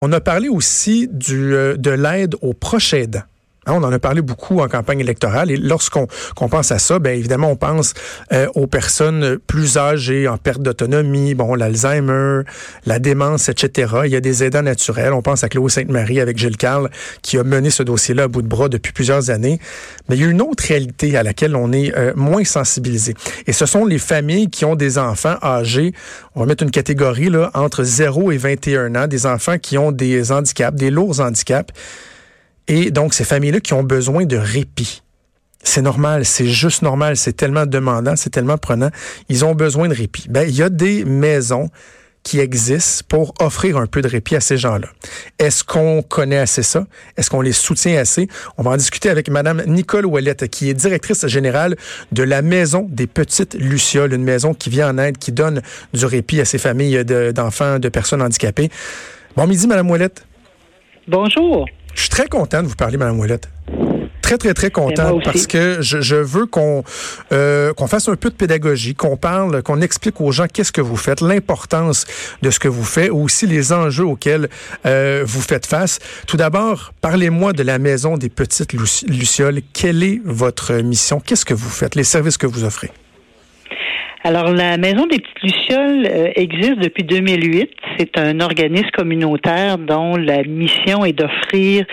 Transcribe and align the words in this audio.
On 0.00 0.12
a 0.12 0.20
parlé 0.20 0.48
aussi 0.48 1.08
du, 1.08 1.54
euh, 1.54 1.76
de 1.76 1.90
l'aide 1.90 2.36
aux 2.40 2.54
proches 2.54 2.94
aidants. 2.94 3.24
Hein, 3.68 3.74
on 3.76 3.84
en 3.84 3.92
a 3.92 3.98
parlé 3.98 4.22
beaucoup 4.22 4.60
en 4.60 4.68
campagne 4.68 5.00
électorale 5.00 5.50
et 5.50 5.56
lorsqu'on 5.56 6.06
pense 6.48 6.72
à 6.72 6.78
ça, 6.78 6.98
bien 6.98 7.12
évidemment, 7.12 7.50
on 7.50 7.56
pense 7.56 7.92
euh, 8.32 8.46
aux 8.54 8.66
personnes 8.66 9.38
plus 9.46 9.76
âgées, 9.76 10.26
en 10.26 10.38
perte 10.38 10.62
d'autonomie, 10.62 11.34
bon, 11.34 11.54
l'Alzheimer, 11.54 12.42
la 12.86 12.98
démence, 12.98 13.48
etc. 13.48 13.92
Il 14.06 14.10
y 14.10 14.16
a 14.16 14.20
des 14.20 14.42
aidants 14.42 14.62
naturels. 14.62 15.12
On 15.12 15.22
pense 15.22 15.44
à 15.44 15.48
Chloé 15.48 15.68
Sainte-Marie 15.68 16.20
avec 16.20 16.38
Gilles 16.38 16.56
Carle 16.56 16.90
qui 17.22 17.36
a 17.38 17.44
mené 17.44 17.68
ce 17.70 17.82
dossier-là 17.82 18.24
à 18.24 18.28
bout 18.28 18.42
de 18.42 18.48
bras 18.48 18.68
depuis 18.68 18.92
plusieurs 18.92 19.30
années. 19.30 19.60
Mais 20.08 20.16
il 20.16 20.22
y 20.22 20.24
a 20.24 20.28
une 20.28 20.40
autre 20.40 20.64
réalité 20.66 21.16
à 21.16 21.22
laquelle 21.22 21.54
on 21.54 21.70
est 21.72 21.94
euh, 21.96 22.12
moins 22.16 22.44
sensibilisé. 22.44 23.14
Et 23.46 23.52
ce 23.52 23.66
sont 23.66 23.84
les 23.84 23.98
familles 23.98 24.48
qui 24.48 24.64
ont 24.64 24.76
des 24.76 24.96
enfants 24.98 25.36
âgés, 25.42 25.92
on 26.34 26.40
va 26.40 26.46
mettre 26.46 26.62
une 26.62 26.70
catégorie 26.70 27.28
là, 27.28 27.50
entre 27.54 27.84
0 27.84 28.32
et 28.32 28.36
21 28.38 28.94
ans, 28.94 29.06
des 29.06 29.26
enfants 29.26 29.58
qui 29.58 29.76
ont 29.76 29.92
des 29.92 30.32
handicaps, 30.32 30.76
des 30.76 30.90
lourds 30.90 31.20
handicaps 31.20 31.72
et 32.68 32.90
donc, 32.90 33.14
ces 33.14 33.24
familles-là 33.24 33.60
qui 33.60 33.72
ont 33.72 33.82
besoin 33.82 34.26
de 34.26 34.36
répit. 34.36 35.02
C'est 35.64 35.82
normal, 35.82 36.24
c'est 36.24 36.46
juste 36.46 36.82
normal, 36.82 37.16
c'est 37.16 37.32
tellement 37.32 37.66
demandant, 37.66 38.14
c'est 38.14 38.30
tellement 38.30 38.58
prenant. 38.58 38.90
Ils 39.28 39.44
ont 39.44 39.54
besoin 39.54 39.88
de 39.88 39.94
répit. 39.94 40.26
Ben, 40.28 40.48
il 40.48 40.54
y 40.54 40.62
a 40.62 40.68
des 40.68 41.04
maisons 41.04 41.68
qui 42.22 42.40
existent 42.40 43.04
pour 43.08 43.32
offrir 43.40 43.78
un 43.78 43.86
peu 43.86 44.02
de 44.02 44.08
répit 44.08 44.36
à 44.36 44.40
ces 44.40 44.58
gens-là. 44.58 44.88
Est-ce 45.38 45.64
qu'on 45.64 46.02
connaît 46.02 46.38
assez 46.38 46.62
ça? 46.62 46.86
Est-ce 47.16 47.30
qu'on 47.30 47.40
les 47.40 47.52
soutient 47.52 47.98
assez? 47.98 48.28
On 48.58 48.62
va 48.62 48.72
en 48.72 48.76
discuter 48.76 49.08
avec 49.08 49.30
Madame 49.30 49.62
Nicole 49.66 50.04
Ouellette, 50.04 50.48
qui 50.48 50.68
est 50.68 50.74
directrice 50.74 51.26
générale 51.26 51.76
de 52.12 52.22
la 52.22 52.42
Maison 52.42 52.86
des 52.88 53.06
Petites 53.06 53.54
Lucioles, 53.54 54.12
une 54.12 54.24
maison 54.24 54.52
qui 54.52 54.68
vient 54.68 54.90
en 54.90 54.98
aide, 54.98 55.16
qui 55.16 55.32
donne 55.32 55.62
du 55.94 56.04
répit 56.04 56.40
à 56.40 56.44
ces 56.44 56.58
familles 56.58 57.04
d'enfants, 57.04 57.78
de, 57.78 57.88
personnes 57.88 58.20
handicapées. 58.20 58.68
Bon 59.36 59.46
midi, 59.46 59.66
Madame 59.66 59.90
Ouellette. 59.90 60.26
Bonjour. 61.06 61.66
Je 61.98 62.02
suis 62.02 62.10
très 62.10 62.28
content 62.28 62.62
de 62.62 62.68
vous 62.68 62.76
parler, 62.76 62.96
Mme 62.96 63.18
Ouellette. 63.18 63.48
Très, 64.22 64.38
très, 64.38 64.54
très 64.54 64.70
content 64.70 65.18
parce 65.24 65.48
que 65.48 65.78
je, 65.80 66.14
veux 66.14 66.46
qu'on 66.46 66.84
euh, 67.32 67.72
qu'on 67.72 67.88
fasse 67.88 68.08
un 68.08 68.14
peu 68.14 68.30
de 68.30 68.36
pédagogie, 68.36 68.94
qu'on 68.94 69.16
parle, 69.16 69.64
qu'on 69.64 69.80
explique 69.80 70.20
aux 70.20 70.30
gens 70.30 70.46
qu'est-ce 70.46 70.70
que 70.70 70.80
vous 70.80 70.96
faites, 70.96 71.20
l'importance 71.20 72.06
de 72.40 72.50
ce 72.52 72.60
que 72.60 72.68
vous 72.68 72.84
faites, 72.84 73.10
ou 73.10 73.24
aussi 73.24 73.48
les 73.48 73.72
enjeux 73.72 74.04
auxquels 74.04 74.48
euh, 74.86 75.24
vous 75.26 75.40
faites 75.40 75.66
face. 75.66 75.98
Tout 76.28 76.36
d'abord, 76.36 76.92
parlez-moi 77.00 77.52
de 77.52 77.64
la 77.64 77.80
Maison 77.80 78.16
des 78.16 78.28
Petites 78.28 78.74
Lucioles. 78.74 79.62
Quelle 79.72 80.04
est 80.04 80.20
votre 80.24 80.74
mission? 80.74 81.18
Qu'est-ce 81.18 81.44
que 81.44 81.54
vous 81.54 81.70
faites? 81.70 81.96
Les 81.96 82.04
services 82.04 82.38
que 82.38 82.46
vous 82.46 82.62
offrez? 82.62 82.92
Alors, 84.24 84.50
la 84.50 84.76
Maison 84.78 85.06
des 85.06 85.18
Petites 85.18 85.42
Lucioles 85.42 86.06
euh, 86.06 86.32
existe 86.34 86.80
depuis 86.80 87.04
2008. 87.04 87.70
C'est 87.96 88.18
un 88.18 88.40
organisme 88.40 88.90
communautaire 88.96 89.78
dont 89.78 90.16
la 90.16 90.42
mission 90.42 91.04
est 91.04 91.12
d'offrir 91.12 91.86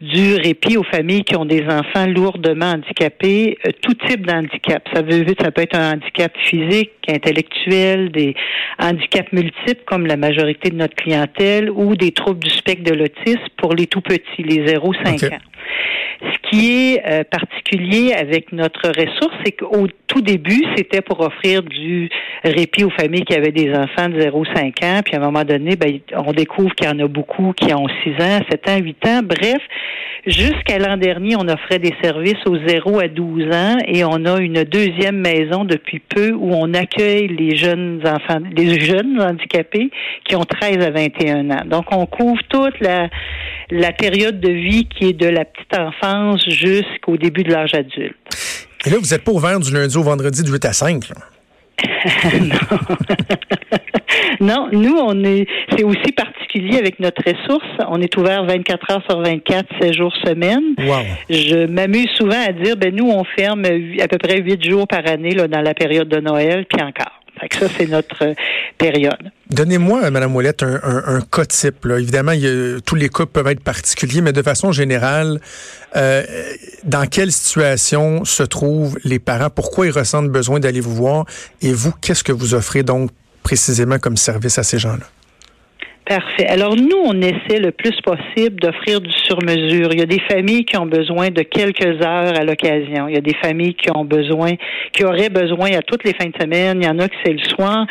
du 0.00 0.36
répit 0.36 0.76
aux 0.76 0.84
familles 0.84 1.24
qui 1.24 1.36
ont 1.36 1.44
des 1.44 1.64
enfants 1.64 2.06
lourdement 2.06 2.72
handicapés, 2.72 3.58
euh, 3.66 3.70
tout 3.80 3.94
type 3.94 4.26
d'handicap. 4.26 4.86
Ça 4.92 5.02
veut 5.02 5.24
dire 5.24 5.34
ça 5.40 5.50
peut 5.50 5.62
être 5.62 5.78
un 5.78 5.94
handicap 5.94 6.32
physique, 6.38 6.92
intellectuel, 7.08 8.10
des 8.10 8.34
handicaps 8.78 9.32
multiples 9.32 9.82
comme 9.86 10.06
la 10.06 10.16
majorité 10.16 10.70
de 10.70 10.76
notre 10.76 10.96
clientèle 10.96 11.70
ou 11.70 11.96
des 11.96 12.12
troubles 12.12 12.44
du 12.44 12.50
spectre 12.50 12.84
de 12.84 12.94
l'autisme 12.94 13.40
pour 13.56 13.74
les 13.74 13.86
tout 13.86 14.02
petits, 14.02 14.42
les 14.42 14.66
0-5 14.74 15.34
ans. 15.34 15.38
Ce 16.22 16.50
qui 16.50 16.94
est 16.94 17.02
euh, 17.06 17.24
particulier 17.24 18.12
avec 18.14 18.52
notre 18.52 18.88
ressource, 18.88 19.34
c'est 19.44 19.52
qu'au 19.52 19.86
tout 20.06 20.22
début, 20.22 20.62
c'était 20.76 21.02
pour 21.02 21.20
offrir 21.20 21.62
du 21.62 22.08
répit 22.42 22.84
aux 22.84 22.90
familles 22.90 23.24
qui 23.24 23.34
avaient 23.34 23.52
des 23.52 23.70
enfants 23.74 24.08
de 24.08 24.20
0-5 24.20 24.84
ans. 24.84 25.00
Puis 25.04 25.14
à 25.14 25.18
un 25.18 25.24
moment 25.24 25.44
donné, 25.44 25.76
ben, 25.76 25.98
on 26.14 26.32
découvre 26.32 26.74
qu'il 26.74 26.88
y 26.88 26.90
en 26.90 26.98
a 27.00 27.08
beaucoup 27.08 27.52
qui 27.52 27.72
ont 27.74 27.86
6 28.04 28.10
ans, 28.22 28.40
7 28.50 28.68
ans, 28.68 28.78
8 28.78 29.06
ans. 29.06 29.20
Bref, 29.24 29.60
jusqu'à 30.26 30.78
l'an 30.78 30.96
dernier, 30.96 31.36
on 31.36 31.48
offrait 31.48 31.78
des 31.78 31.94
services 32.02 32.44
aux 32.46 32.56
0 32.66 32.98
à 32.98 33.08
12 33.08 33.54
ans 33.54 33.76
et 33.86 34.04
on 34.04 34.24
a 34.24 34.38
une 34.40 34.64
deuxième 34.64 35.18
maison 35.18 35.64
depuis 35.64 36.00
peu 36.00 36.32
où 36.32 36.52
on 36.52 36.74
accueille 36.74 37.28
les 37.28 37.56
jeunes 37.56 38.02
enfants, 38.06 38.40
les 38.56 38.80
jeunes 38.80 39.20
handicapés 39.20 39.90
qui 40.24 40.36
ont 40.36 40.44
13 40.44 40.78
à 40.84 40.90
21 40.90 41.50
ans. 41.50 41.64
Donc, 41.66 41.86
on 41.90 42.06
couvre 42.06 42.40
toute 42.48 42.78
la, 42.80 43.08
la 43.70 43.92
période 43.92 44.40
de 44.40 44.50
vie 44.50 44.86
qui 44.86 45.06
est 45.06 45.18
de 45.18 45.28
la 45.28 45.44
petite 45.44 45.78
enfance 45.78 46.44
jusqu'au 46.48 47.16
début 47.16 47.42
de 47.42 47.52
l'âge 47.52 47.74
adulte. 47.74 48.16
Et 48.84 48.90
là, 48.90 48.96
vous 49.00 49.08
n'êtes 49.10 49.24
pas 49.24 49.32
ouvert 49.32 49.58
du 49.58 49.72
lundi 49.72 49.96
au 49.96 50.02
vendredi 50.02 50.42
de 50.42 50.50
8 50.50 50.64
à 50.64 50.72
5. 50.72 51.04
non. 52.40 52.78
non, 54.40 54.68
nous, 54.72 54.96
on 54.96 55.24
est, 55.24 55.46
c'est 55.70 55.84
aussi 55.84 56.12
avec 56.76 57.00
notre 57.00 57.22
ressource. 57.22 57.66
On 57.88 58.00
est 58.00 58.16
ouvert 58.16 58.44
24 58.44 58.90
heures 58.90 59.02
sur 59.08 59.20
24, 59.20 59.66
7 59.80 59.92
jours 59.92 60.12
semaine. 60.24 60.74
Wow. 60.78 61.04
Je 61.28 61.66
m'amuse 61.66 62.08
souvent 62.16 62.42
à 62.46 62.52
dire, 62.52 62.76
ben, 62.76 62.94
nous, 62.94 63.08
on 63.10 63.24
ferme 63.36 63.64
à 63.64 64.08
peu 64.08 64.18
près 64.18 64.40
8 64.40 64.64
jours 64.64 64.86
par 64.86 65.06
année, 65.06 65.34
là, 65.34 65.48
dans 65.48 65.60
la 65.60 65.74
période 65.74 66.08
de 66.08 66.20
Noël, 66.20 66.66
puis 66.68 66.82
encore. 66.82 67.12
Fait 67.40 67.48
que 67.48 67.56
ça, 67.58 67.66
c'est 67.76 67.86
notre 67.86 68.24
euh, 68.24 68.34
période. 68.78 69.30
Donnez-moi, 69.50 70.10
Mme 70.10 70.34
Ouellette, 70.34 70.62
un, 70.62 70.80
un, 70.82 71.20
cas 71.20 71.44
type. 71.44 71.84
Là. 71.84 71.98
Évidemment, 71.98 72.32
tous 72.86 72.94
les 72.94 73.10
cas 73.10 73.26
peuvent 73.26 73.46
être 73.48 73.62
particuliers, 73.62 74.22
mais 74.22 74.32
de 74.32 74.40
façon 74.40 74.72
générale, 74.72 75.38
euh, 75.96 76.22
dans 76.84 77.06
quelle 77.06 77.32
situation 77.32 78.24
se 78.24 78.42
trouvent 78.42 78.98
les 79.04 79.18
parents? 79.18 79.50
Pourquoi 79.50 79.86
ils 79.86 79.92
ressentent 79.92 80.30
besoin 80.30 80.60
d'aller 80.60 80.80
vous 80.80 80.94
voir? 80.94 81.26
Et 81.60 81.72
vous, 81.74 81.92
qu'est-ce 82.00 82.24
que 82.24 82.32
vous 82.32 82.54
offrez 82.54 82.82
donc 82.82 83.10
précisément 83.42 83.98
comme 83.98 84.16
service 84.16 84.58
à 84.58 84.62
ces 84.62 84.78
gens-là? 84.78 85.04
Parfait. 86.06 86.46
Alors 86.46 86.76
nous, 86.76 87.02
on 87.04 87.20
essaie 87.20 87.58
le 87.58 87.72
plus 87.72 88.00
possible 88.00 88.60
d'offrir 88.60 89.00
du 89.00 89.10
sur-mesure. 89.10 89.88
Il 89.90 89.98
y 89.98 90.02
a 90.02 90.06
des 90.06 90.20
familles 90.30 90.64
qui 90.64 90.76
ont 90.76 90.86
besoin 90.86 91.30
de 91.30 91.42
quelques 91.42 92.00
heures 92.00 92.38
à 92.38 92.44
l'occasion. 92.44 93.08
Il 93.08 93.14
y 93.16 93.18
a 93.18 93.20
des 93.20 93.34
familles 93.42 93.74
qui 93.74 93.90
ont 93.90 94.04
besoin, 94.04 94.52
qui 94.92 95.04
auraient 95.04 95.30
besoin 95.30 95.72
à 95.72 95.82
toutes 95.82 96.04
les 96.04 96.14
fins 96.14 96.28
de 96.28 96.40
semaine. 96.40 96.80
Il 96.80 96.86
y 96.86 96.88
en 96.88 97.00
a 97.00 97.08
qui 97.08 97.16
c'est 97.24 97.32
le 97.32 97.44
soir. 97.48 97.86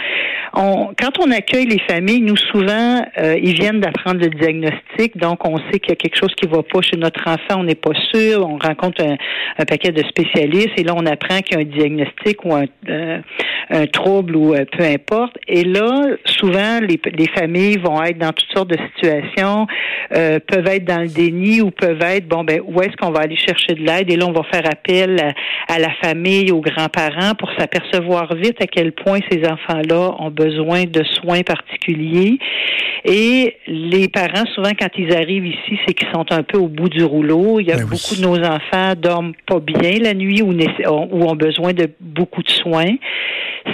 On, 0.53 0.93
quand 0.97 1.19
on 1.19 1.29
accueille 1.31 1.65
les 1.65 1.81
familles, 1.89 2.21
nous 2.21 2.37
souvent, 2.37 3.05
euh, 3.17 3.37
ils 3.43 3.53
viennent 3.53 3.81
d'apprendre 3.81 4.21
le 4.21 4.29
diagnostic, 4.29 5.17
donc 5.17 5.45
on 5.45 5.57
sait 5.57 5.79
qu'il 5.79 5.89
y 5.89 5.91
a 5.91 5.97
quelque 5.97 6.17
chose 6.17 6.33
qui 6.35 6.47
va 6.47 6.63
pas 6.63 6.81
chez 6.81 6.95
notre 6.95 7.19
enfant. 7.27 7.59
On 7.59 7.63
n'est 7.63 7.75
pas 7.75 7.91
sûr. 8.13 8.47
On 8.47 8.57
rencontre 8.57 9.03
un, 9.03 9.65
paquet 9.65 9.91
de 9.91 10.03
spécialistes 10.07 10.71
et 10.77 10.83
là, 10.83 10.93
on 10.95 11.05
apprend 11.05 11.39
qu'il 11.39 11.57
y 11.57 11.59
a 11.59 11.63
un 11.63 11.65
diagnostic 11.65 12.45
ou 12.45 12.55
un, 12.55 12.63
euh, 12.87 13.19
un 13.69 13.87
trouble 13.87 14.35
ou 14.35 14.53
euh, 14.53 14.65
peu 14.77 14.83
importe. 14.83 15.37
Et 15.47 15.63
là, 15.63 16.05
souvent, 16.25 16.79
les, 16.81 16.99
les 17.17 17.27
familles 17.27 17.77
vont 17.77 18.01
être 18.03 18.17
dans 18.17 18.31
toutes 18.31 18.51
sortes 18.53 18.69
de 18.69 18.77
situations, 18.95 19.67
euh, 20.15 20.39
peuvent 20.39 20.67
être 20.67 20.85
dans 20.85 21.01
le 21.01 21.07
déni 21.07 21.61
ou 21.61 21.71
peuvent 21.71 22.01
être, 22.01 22.27
bon, 22.27 22.43
ben, 22.43 22.61
où 22.65 22.81
est-ce 22.81 22.95
qu'on 22.97 23.11
va 23.11 23.21
aller 23.21 23.37
chercher 23.37 23.73
de 23.73 23.81
l'aide? 23.81 24.11
Et 24.11 24.15
là, 24.15 24.25
on 24.27 24.31
va 24.31 24.43
faire 24.51 24.65
appel 24.65 25.33
à, 25.67 25.79
la 25.79 25.91
famille, 26.03 26.51
aux 26.51 26.61
grands-parents 26.61 27.35
pour 27.37 27.49
s'apercevoir 27.57 28.35
vite 28.35 28.61
à 28.61 28.67
quel 28.67 28.91
point 28.91 29.19
ces 29.31 29.43
enfants-là 29.45 30.15
ont 30.19 30.31
besoin 30.31 30.83
de 30.85 31.03
soins 31.03 31.41
particuliers. 31.41 32.37
Et 33.03 33.55
les 33.67 34.07
parents, 34.07 34.45
souvent, 34.55 34.71
quand 34.79 34.89
ils 34.97 35.15
arrivent 35.15 35.45
ici, 35.45 35.77
c'est 35.85 35.93
qu'ils 35.93 36.07
sont 36.11 36.25
un 36.31 36.41
peu 36.41 36.57
au 36.57 36.67
bout 36.67 36.89
du 36.89 37.03
rouleau. 37.03 37.59
Il 37.59 37.67
y 37.67 37.71
a 37.71 37.77
ben 37.77 37.83
beaucoup 37.83 38.15
de 38.15 38.21
nos 38.21 38.37
enfants 38.43 38.93
dorment 38.97 39.33
pas 39.45 39.59
bien 39.59 39.99
la 40.01 40.13
nuit 40.13 40.41
ou, 40.41 40.51
ou 40.51 41.29
ont 41.29 41.35
besoin 41.35 41.73
de 41.73 41.87
beaucoup 41.99 42.41
de 42.41 42.49
soins. 42.49 42.95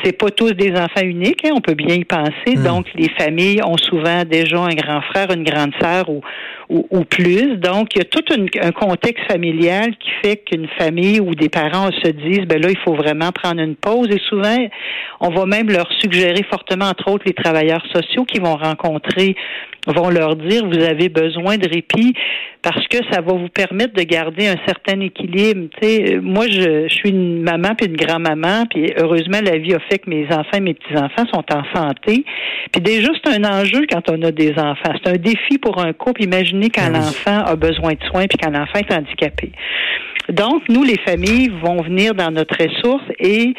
C'est 0.03 0.17
pas 0.17 0.31
tous 0.31 0.53
des 0.53 0.71
enfants 0.71 1.01
uniques, 1.03 1.45
hein, 1.45 1.51
on 1.55 1.61
peut 1.61 1.73
bien 1.73 1.95
y 1.95 2.03
penser. 2.03 2.55
Hmm. 2.55 2.63
Donc, 2.63 2.87
les 2.95 3.09
familles 3.09 3.61
ont 3.63 3.77
souvent 3.77 4.23
déjà 4.23 4.59
un 4.59 4.73
grand 4.73 5.01
frère, 5.01 5.31
une 5.31 5.43
grande 5.43 5.73
sœur 5.81 6.09
ou, 6.09 6.21
ou, 6.71 7.03
plus. 7.03 7.57
Donc, 7.57 7.89
il 7.95 7.99
y 7.99 8.01
a 8.01 8.05
tout 8.05 8.23
un 8.61 8.71
contexte 8.71 9.25
familial 9.29 9.91
qui 9.97 10.09
fait 10.23 10.37
qu'une 10.37 10.67
famille 10.77 11.19
ou 11.19 11.35
des 11.35 11.49
parents 11.49 11.89
se 12.03 12.09
disent, 12.09 12.45
ben 12.47 12.61
là, 12.61 12.69
il 12.69 12.77
faut 12.77 12.93
vraiment 12.93 13.31
prendre 13.31 13.61
une 13.61 13.75
pause. 13.75 14.07
Et 14.09 14.19
souvent, 14.29 14.57
on 15.19 15.29
va 15.29 15.45
même 15.45 15.69
leur 15.69 15.91
suggérer 15.99 16.43
fortement, 16.49 16.85
entre 16.85 17.11
autres, 17.11 17.23
les 17.25 17.33
travailleurs 17.33 17.85
sociaux 17.93 18.23
qui 18.23 18.39
vont 18.39 18.55
rencontrer 18.55 19.35
vont 19.87 20.09
leur 20.09 20.35
dire 20.35 20.65
vous 20.65 20.83
avez 20.83 21.09
besoin 21.09 21.57
de 21.57 21.67
répit 21.67 22.13
parce 22.61 22.87
que 22.87 22.97
ça 23.11 23.21
va 23.21 23.33
vous 23.33 23.49
permettre 23.49 23.93
de 23.93 24.03
garder 24.03 24.47
un 24.47 24.57
certain 24.67 24.99
équilibre. 24.99 25.67
sais, 25.81 26.19
moi, 26.21 26.45
je, 26.47 26.87
je, 26.87 26.93
suis 26.93 27.09
une 27.09 27.41
maman 27.41 27.69
puis 27.75 27.87
une 27.87 27.97
grand-maman, 27.97 28.65
puis 28.69 28.93
heureusement, 28.97 29.39
la 29.43 29.57
vie 29.57 29.73
a 29.73 29.79
fait 29.89 29.97
que 29.97 30.09
mes 30.09 30.27
enfants 30.27 30.57
et 30.57 30.59
mes 30.59 30.75
petits-enfants 30.75 31.25
sont 31.33 31.43
en 31.51 31.63
santé. 31.73 32.23
Puis 32.71 32.81
déjà, 32.81 33.09
c'est 33.23 33.33
un 33.33 33.43
enjeu 33.43 33.87
quand 33.91 34.07
on 34.11 34.21
a 34.21 34.31
des 34.31 34.51
enfants. 34.51 34.93
C'est 35.03 35.09
un 35.09 35.17
défi 35.17 35.57
pour 35.59 35.79
un 35.79 35.93
couple. 35.93 36.23
Imaginez 36.23 36.60
quand 36.69 36.91
Ben 36.91 36.99
oui. 36.99 37.05
l'enfant 37.05 37.43
a 37.45 37.55
besoin 37.55 37.93
de 37.93 38.03
soins 38.05 38.27
puis 38.27 38.37
quand 38.37 38.51
l'enfant 38.51 38.79
est 38.79 38.93
handicapé. 38.93 39.51
Donc, 40.29 40.63
nous, 40.69 40.83
les 40.83 40.97
familles 40.99 41.49
vont 41.63 41.81
venir 41.81 42.13
dans 42.13 42.31
notre 42.31 42.55
ressource 42.63 43.03
et 43.19 43.53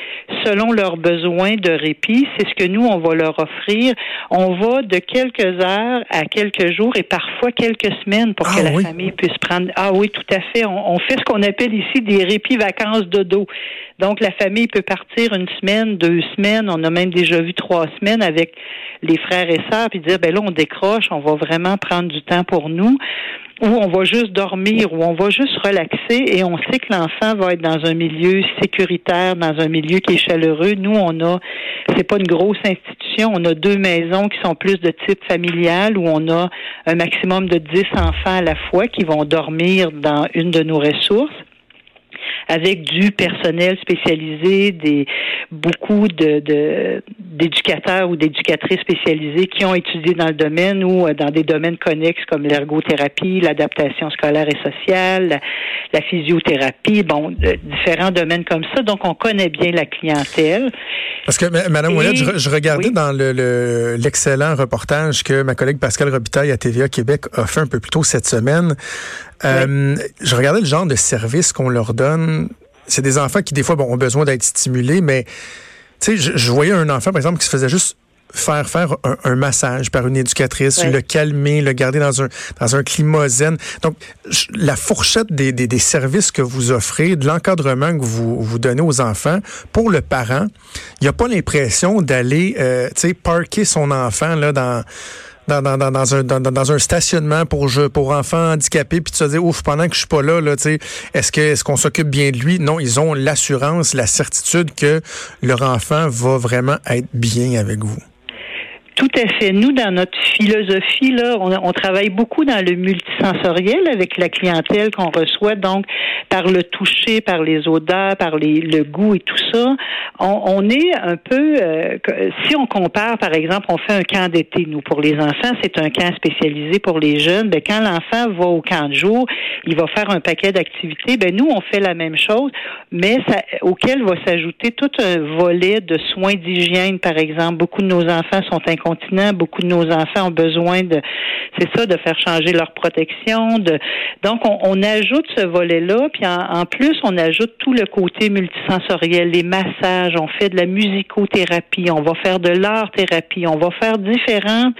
selon 0.44 0.72
leurs 0.72 0.96
besoins 0.96 1.56
de 1.56 1.70
répit, 1.72 2.26
c'est 2.38 2.48
ce 2.48 2.54
que 2.54 2.68
nous, 2.70 2.84
on 2.84 2.98
va 2.98 3.14
leur 3.14 3.38
offrir. 3.38 3.94
On 4.30 4.54
va 4.54 4.82
de 4.82 4.98
quelques 4.98 5.44
heures 5.62 6.02
à 6.08 6.22
quelques 6.24 6.72
jours 6.72 6.92
et 6.96 7.02
parfois 7.02 7.52
quelques 7.52 7.92
semaines 8.04 8.34
pour 8.34 8.46
Ah 8.48 8.58
que 8.58 8.64
la 8.64 8.70
oui? 8.72 8.84
famille 8.84 9.12
puisse 9.12 9.36
prendre. 9.38 9.70
Ah 9.76 9.90
oui, 9.92 10.08
tout 10.08 10.22
à 10.34 10.40
fait. 10.54 10.64
On, 10.64 10.94
on 10.94 10.98
fait 11.00 11.18
ce 11.18 11.24
qu'on 11.24 11.42
appelle 11.42 11.74
ici 11.74 12.00
des 12.00 12.24
répits 12.24 12.56
vacances 12.56 13.06
de 13.08 13.22
dos. 13.22 13.46
Donc, 13.98 14.20
la 14.20 14.30
famille 14.40 14.68
peut 14.68 14.82
partir 14.82 15.34
une 15.34 15.48
semaine, 15.60 15.96
deux 15.96 16.20
semaines. 16.36 16.68
On 16.70 16.82
a 16.84 16.90
même 16.90 17.10
déjà 17.10 17.40
vu 17.40 17.54
trois 17.54 17.86
semaines 18.00 18.22
avec 18.22 18.54
les 19.02 19.18
frères 19.18 19.50
et 19.50 19.60
sœurs 19.70 19.88
puis 19.90 20.00
dire, 20.00 20.18
ben 20.18 20.32
là, 20.34 20.40
on 20.42 20.50
décroche, 20.50 21.06
on 21.10 21.20
va 21.20 21.34
vraiment 21.34 21.76
prendre 21.76 22.08
du 22.08 22.22
temps 22.22 22.44
pour 22.44 22.68
nous 22.68 22.96
ou 23.62 23.66
on 23.66 23.88
va 23.88 24.04
juste 24.04 24.32
dormir, 24.32 24.92
ou 24.92 25.04
on 25.04 25.14
va 25.14 25.30
juste 25.30 25.56
relaxer 25.64 26.24
et 26.26 26.42
on 26.42 26.58
sait 26.58 26.80
que 26.80 26.92
l'enfant 26.92 27.36
va 27.36 27.52
être 27.52 27.62
dans 27.62 27.78
un 27.84 27.94
milieu 27.94 28.42
sécuritaire, 28.60 29.36
dans 29.36 29.54
un 29.58 29.68
milieu 29.68 30.00
qui 30.00 30.14
est 30.14 30.18
chaleureux. 30.18 30.74
Nous, 30.76 30.94
on 30.94 31.20
a, 31.24 31.38
c'est 31.96 32.02
pas 32.02 32.16
une 32.16 32.26
grosse 32.26 32.58
institution, 32.64 33.32
on 33.34 33.44
a 33.44 33.54
deux 33.54 33.76
maisons 33.76 34.28
qui 34.28 34.38
sont 34.44 34.56
plus 34.56 34.80
de 34.80 34.92
type 35.06 35.20
familial 35.28 35.96
où 35.96 36.04
on 36.06 36.28
a 36.28 36.50
un 36.86 36.94
maximum 36.96 37.48
de 37.48 37.58
10 37.58 37.84
enfants 37.96 38.38
à 38.38 38.42
la 38.42 38.56
fois 38.70 38.88
qui 38.88 39.04
vont 39.04 39.24
dormir 39.24 39.92
dans 39.92 40.26
une 40.34 40.50
de 40.50 40.64
nos 40.64 40.78
ressources 40.78 41.32
avec 42.48 42.82
du 42.82 43.10
personnel 43.12 43.78
spécialisé, 43.80 44.72
des 44.72 45.06
beaucoup 45.50 46.08
de, 46.08 46.40
de- 46.40 47.02
d'éducateurs 47.18 48.08
ou 48.10 48.16
d'éducatrices 48.16 48.80
spécialisées 48.80 49.46
qui 49.46 49.64
ont 49.64 49.74
étudié 49.74 50.14
dans 50.14 50.26
le 50.26 50.34
domaine 50.34 50.84
ou 50.84 51.06
euh, 51.06 51.14
dans 51.14 51.30
des 51.30 51.42
domaines 51.44 51.78
connexes 51.78 52.24
comme 52.30 52.42
l'ergothérapie, 52.42 53.40
l'adaptation 53.40 54.10
scolaire 54.10 54.46
et 54.48 54.56
sociale, 54.70 55.28
la, 55.28 55.40
la 55.92 56.00
physiothérapie, 56.02 57.02
bon, 57.02 57.30
de- 57.30 57.58
différents 57.64 58.10
domaines 58.10 58.44
comme 58.44 58.64
ça. 58.74 58.82
Donc, 58.82 59.00
on 59.04 59.14
connaît 59.14 59.48
bien 59.48 59.70
la 59.72 59.86
clientèle. 59.86 60.70
Parce 61.26 61.38
que, 61.38 61.46
ma- 61.46 61.68
Madame 61.68 61.92
Et- 61.92 61.96
Ouellette, 61.96 62.16
je, 62.16 62.38
je 62.38 62.50
regardais 62.50 62.88
oui. 62.88 62.92
dans 62.94 63.12
le- 63.12 63.32
le- 63.32 63.96
l'excellent 63.96 64.54
reportage 64.56 65.22
que 65.22 65.42
ma 65.42 65.54
collègue 65.54 65.78
Pascal 65.78 66.08
Robitaille 66.08 66.50
à 66.50 66.56
TVA 66.56 66.88
Québec 66.88 67.22
a 67.34 67.46
fait 67.46 67.60
un 67.60 67.66
peu 67.66 67.80
plus 67.80 67.90
tôt 67.90 68.02
cette 68.02 68.26
semaine. 68.26 68.74
Euh, 69.44 69.96
Je 70.20 70.34
regardais 70.36 70.60
le 70.60 70.66
genre 70.66 70.86
de 70.86 70.94
service 70.96 71.52
qu'on 71.52 71.68
leur 71.68 71.94
donne. 71.94 72.48
C'est 72.86 73.02
des 73.02 73.18
enfants 73.18 73.42
qui, 73.42 73.54
des 73.54 73.62
fois, 73.62 73.76
bon, 73.76 73.84
ont 73.92 73.96
besoin 73.96 74.24
d'être 74.24 74.42
stimulés, 74.42 75.00
mais 75.00 75.24
tu 76.00 76.12
sais, 76.12 76.16
je, 76.16 76.36
je 76.36 76.50
voyais 76.52 76.72
un 76.72 76.88
enfant, 76.90 77.10
par 77.12 77.18
exemple, 77.18 77.38
qui 77.38 77.44
se 77.46 77.50
faisait 77.50 77.68
juste 77.68 77.96
faire 78.34 78.66
faire 78.66 78.96
un, 79.04 79.16
un 79.24 79.36
massage 79.36 79.90
par 79.90 80.06
une 80.06 80.16
éducatrice, 80.16 80.82
le 80.90 81.02
calmer, 81.02 81.60
le 81.60 81.72
garder 81.74 81.98
dans 81.98 82.22
un 82.22 82.28
dans 82.58 82.76
un 82.76 82.82
climat 82.82 83.28
zen. 83.28 83.58
Donc 83.82 83.94
je- 84.30 84.46
la 84.54 84.74
fourchette 84.74 85.30
des, 85.30 85.52
des, 85.52 85.66
des 85.66 85.78
services 85.78 86.30
que 86.32 86.40
vous 86.40 86.70
offrez, 86.72 87.14
de 87.14 87.26
l'encadrement 87.26 87.92
que 87.98 88.02
vous 88.02 88.42
vous 88.42 88.58
donnez 88.58 88.80
aux 88.80 89.02
enfants, 89.02 89.40
pour 89.70 89.90
le 89.90 90.00
parent, 90.00 90.46
il 91.00 91.04
n'y 91.04 91.08
a 91.08 91.12
pas 91.12 91.28
l'impression 91.28 92.00
d'aller 92.00 92.56
euh, 92.58 92.88
tu 92.94 93.02
sais 93.08 93.12
parker 93.14 93.66
son 93.66 93.90
enfant 93.90 94.34
là 94.34 94.52
dans 94.52 94.82
dans, 95.48 95.62
dans, 95.62 95.78
dans, 95.78 95.90
dans 95.90 96.14
un, 96.14 96.24
dans, 96.24 96.40
dans 96.40 96.72
un 96.72 96.78
stationnement 96.78 97.46
pour 97.46 97.68
jeu, 97.68 97.88
pour 97.88 98.10
enfants 98.10 98.52
handicapés, 98.52 99.00
puis 99.00 99.12
de 99.12 99.16
se 99.16 99.24
dire, 99.24 99.44
ouf, 99.44 99.62
pendant 99.62 99.88
que 99.88 99.94
je 99.94 100.00
suis 100.00 100.06
pas 100.08 100.22
là, 100.22 100.40
là 100.40 100.56
tu 100.56 100.78
est-ce 101.14 101.32
que 101.32 101.40
est-ce 101.40 101.64
qu'on 101.64 101.76
s'occupe 101.76 102.08
bien 102.08 102.30
de 102.30 102.38
lui? 102.38 102.58
Non, 102.58 102.80
ils 102.80 103.00
ont 103.00 103.14
l'assurance, 103.14 103.94
la 103.94 104.06
certitude 104.06 104.74
que 104.74 105.00
leur 105.42 105.62
enfant 105.62 106.08
va 106.08 106.38
vraiment 106.38 106.76
être 106.86 107.08
bien 107.12 107.58
avec 107.58 107.84
vous. 107.84 107.98
Tout 108.94 109.08
à 109.16 109.26
fait. 109.38 109.52
Nous, 109.52 109.72
dans 109.72 109.90
notre 109.90 110.18
philosophie, 110.36 111.12
là, 111.12 111.36
on, 111.38 111.72
travaille 111.72 112.10
beaucoup 112.10 112.44
dans 112.44 112.62
le 112.64 112.76
multisensoriel 112.76 113.88
avec 113.90 114.18
la 114.18 114.28
clientèle 114.28 114.90
qu'on 114.90 115.10
reçoit, 115.10 115.54
donc 115.54 115.86
par 116.28 116.44
le 116.44 116.62
toucher, 116.62 117.20
par 117.20 117.42
les 117.42 117.66
odeurs, 117.66 118.16
par 118.16 118.36
les, 118.36 118.60
le 118.60 118.84
goût 118.84 119.14
et 119.14 119.20
tout 119.20 119.38
ça. 119.52 119.76
On, 120.20 120.42
on 120.46 120.68
est 120.68 120.94
un 120.94 121.16
peu, 121.16 121.56
euh, 121.60 121.96
si 122.44 122.56
on 122.56 122.66
compare, 122.66 123.16
par 123.18 123.32
exemple, 123.34 123.66
on 123.70 123.78
fait 123.78 123.94
un 123.94 124.02
camp 124.02 124.30
d'été, 124.30 124.66
nous, 124.68 124.82
pour 124.82 125.00
les 125.00 125.14
enfants, 125.14 125.54
c'est 125.62 125.78
un 125.78 125.88
camp 125.88 126.14
spécialisé 126.16 126.78
pour 126.78 126.98
les 126.98 127.18
jeunes. 127.18 127.48
Ben, 127.48 127.62
quand 127.66 127.80
l'enfant 127.80 128.30
va 128.30 128.46
au 128.46 128.60
camp 128.60 128.88
de 128.88 128.94
jour, 128.94 129.26
il 129.66 129.74
va 129.74 129.86
faire 129.94 130.10
un 130.10 130.20
paquet 130.20 130.52
d'activités. 130.52 131.16
Ben, 131.16 131.34
nous, 131.34 131.48
on 131.48 131.60
fait 131.72 131.80
la 131.80 131.94
même 131.94 132.16
chose, 132.16 132.50
mais 132.90 133.18
ça, 133.26 133.36
auquel 133.62 134.02
va 134.02 134.14
s'ajouter 134.26 134.72
tout 134.72 134.90
un 135.00 135.18
volet 135.38 135.80
de 135.80 135.96
soins 136.12 136.34
d'hygiène, 136.34 136.98
par 136.98 137.16
exemple. 137.16 137.56
Beaucoup 137.56 137.80
de 137.80 137.86
nos 137.86 138.02
enfants 138.02 138.42
sont 138.50 138.60
incontinents, 138.82 139.32
beaucoup 139.32 139.62
de 139.62 139.67
nos 139.67 139.90
enfants 139.90 140.29
ont 140.29 140.31
besoin 140.31 140.82
de, 140.82 141.00
c'est 141.58 141.69
ça, 141.75 141.87
de 141.87 141.96
faire 141.99 142.17
changer 142.26 142.52
leur 142.52 142.73
protection. 142.73 143.58
Donc, 144.23 144.40
on, 144.49 144.58
on 144.64 144.82
ajoute 144.82 145.26
ce 145.37 145.46
volet-là, 145.46 146.08
puis 146.12 146.26
en, 146.26 146.61
en 146.61 146.64
plus, 146.64 146.99
on 147.05 147.17
ajoute 147.17 147.55
tout 147.58 147.73
le 147.73 147.87
côté 147.87 148.31
multisensoriel, 148.31 149.31
les 149.31 149.43
massages, 149.43 150.14
on 150.20 150.29
fait 150.38 150.49
de 150.49 150.56
la 150.56 150.67
musicothérapie, 150.67 151.90
on 151.90 152.02
va 152.02 152.12
faire 152.25 152.38
de 152.38 152.50
l'art-thérapie, 152.50 153.46
on 153.46 153.58
va 153.58 153.70
faire 153.81 153.99
différentes 153.99 154.75